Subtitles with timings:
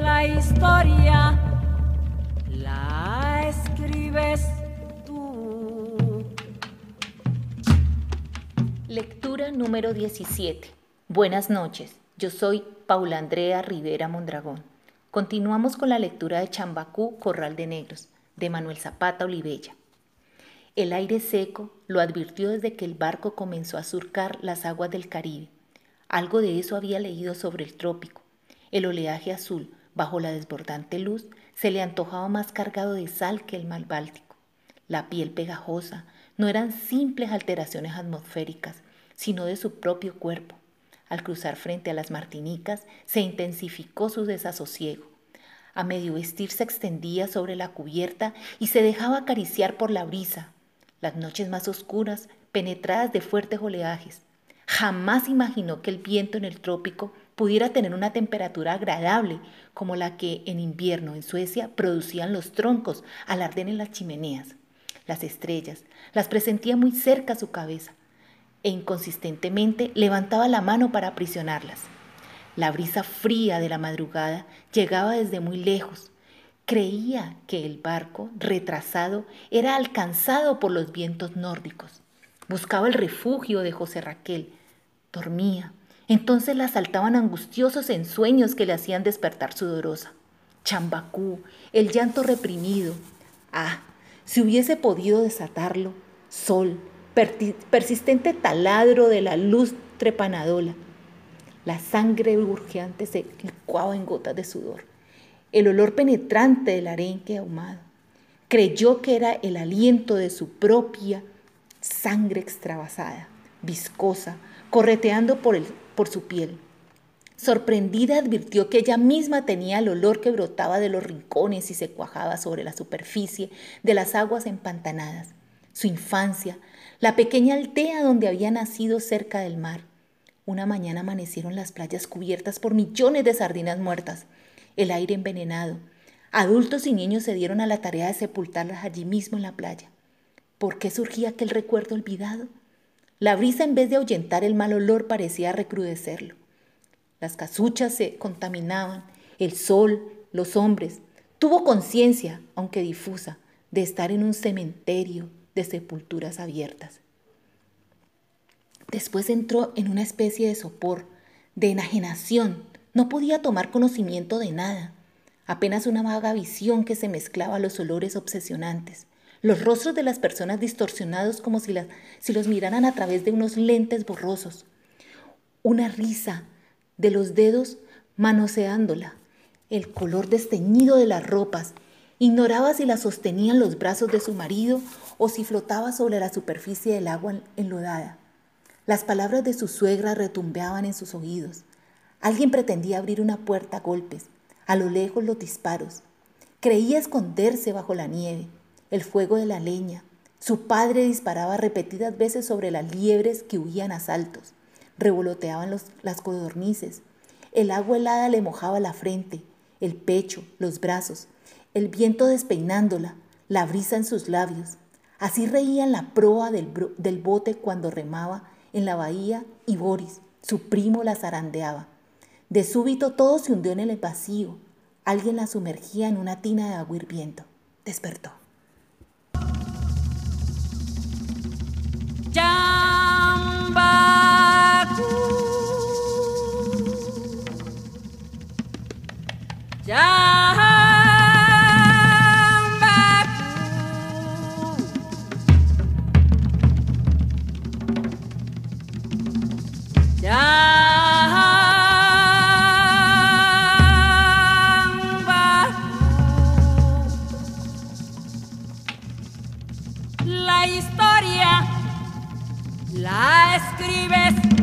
[0.00, 1.17] La historia
[9.68, 10.70] número 17.
[11.08, 14.62] Buenas noches, yo soy Paula Andrea Rivera Mondragón.
[15.10, 19.74] Continuamos con la lectura de Chambacú, Corral de Negros, de Manuel Zapata Olivella.
[20.74, 25.08] El aire seco lo advirtió desde que el barco comenzó a surcar las aguas del
[25.08, 25.48] Caribe.
[26.08, 28.22] Algo de eso había leído sobre el trópico.
[28.70, 33.56] El oleaje azul, bajo la desbordante luz, se le antojaba más cargado de sal que
[33.56, 34.36] el mar Báltico.
[34.86, 36.06] La piel pegajosa
[36.38, 38.76] no eran simples alteraciones atmosféricas,
[39.16, 40.56] sino de su propio cuerpo.
[41.08, 45.04] Al cruzar frente a las Martinicas, se intensificó su desasosiego.
[45.74, 50.52] A medio vestir se extendía sobre la cubierta y se dejaba acariciar por la brisa.
[51.00, 54.22] Las noches más oscuras, penetradas de fuertes oleajes.
[54.66, 59.38] Jamás imaginó que el viento en el trópico pudiera tener una temperatura agradable
[59.72, 64.56] como la que en invierno en Suecia producían los troncos al arder en las chimeneas.
[65.06, 67.92] Las estrellas las presentía muy cerca a su cabeza,
[68.64, 71.78] e inconsistentemente levantaba la mano para aprisionarlas.
[72.56, 76.10] La brisa fría de la madrugada llegaba desde muy lejos.
[76.66, 82.02] Creía que el barco, retrasado, era alcanzado por los vientos nórdicos.
[82.48, 84.52] Buscaba el refugio de José Raquel.
[85.12, 85.72] Dormía.
[86.08, 90.12] Entonces la asaltaban angustiosos ensueños que le hacían despertar sudorosa.
[90.64, 91.40] Chambacú,
[91.72, 92.94] el llanto reprimido.
[93.52, 93.80] Ah,
[94.24, 95.92] si hubiese podido desatarlo,
[96.30, 96.78] sol,
[97.70, 100.74] persistente taladro de la luz trepanadola.
[101.64, 104.84] La sangre burgeante se licuaba en gotas de sudor.
[105.52, 107.80] El olor penetrante del arenque ahumado.
[108.48, 111.22] Creyó que era el aliento de su propia
[111.80, 113.28] sangre extravasada,
[113.62, 114.36] viscosa,
[114.70, 115.64] correteando por, el,
[115.94, 116.58] por su piel.
[117.36, 121.90] Sorprendida advirtió que ella misma tenía el olor que brotaba de los rincones y se
[121.90, 123.50] cuajaba sobre la superficie
[123.84, 125.28] de las aguas empantanadas.
[125.72, 126.58] Su infancia,
[126.98, 129.82] la pequeña aldea donde había nacido cerca del mar.
[130.46, 134.26] Una mañana amanecieron las playas cubiertas por millones de sardinas muertas,
[134.76, 135.78] el aire envenenado.
[136.32, 139.90] Adultos y niños se dieron a la tarea de sepultarlas allí mismo en la playa.
[140.58, 142.48] ¿Por qué surgía aquel recuerdo olvidado?
[143.20, 146.36] La brisa en vez de ahuyentar el mal olor parecía recrudecerlo.
[147.20, 149.04] Las casuchas se contaminaban,
[149.40, 151.00] el sol, los hombres.
[151.40, 153.38] Tuvo conciencia, aunque difusa,
[153.72, 157.00] de estar en un cementerio, de sepulturas abiertas.
[158.92, 161.06] Después entró en una especie de sopor,
[161.56, 162.62] de enajenación.
[162.94, 164.92] No podía tomar conocimiento de nada,
[165.44, 169.07] apenas una vaga visión que se mezclaba a los olores obsesionantes,
[169.40, 171.74] los rostros de las personas distorsionados como si,
[172.18, 174.64] si los miraran a través de unos lentes borrosos,
[175.62, 176.44] una risa
[176.96, 177.78] de los dedos
[178.16, 179.14] manoseándola,
[179.70, 181.74] el color desteñido de las ropas,
[182.18, 184.80] ignoraba si la sostenían los brazos de su marido
[185.18, 188.18] o si flotaba sobre la superficie del agua enlodada.
[188.86, 191.62] Las palabras de su suegra retumbeaban en sus oídos.
[192.20, 194.26] Alguien pretendía abrir una puerta a golpes,
[194.66, 196.02] a lo lejos los disparos.
[196.60, 198.48] Creía esconderse bajo la nieve,
[198.90, 200.04] el fuego de la leña.
[200.38, 204.52] Su padre disparaba repetidas veces sobre las liebres que huían a saltos.
[204.98, 207.02] Revoloteaban las codornices.
[207.52, 209.42] El agua helada le mojaba la frente,
[209.80, 211.28] el pecho, los brazos,
[211.74, 213.16] el viento despeinándola,
[213.48, 214.78] la brisa en sus labios.
[215.18, 216.68] Así reía en la proa del,
[216.98, 221.88] del bote cuando remaba en la bahía y Boris, su primo, la zarandeaba.
[222.48, 224.56] De súbito todo se hundió en el vacío.
[225.04, 227.44] Alguien la sumergía en una tina de agua hirviendo.
[227.84, 228.37] Despertó.
[260.28, 261.66] La historia
[262.92, 264.57] la escribes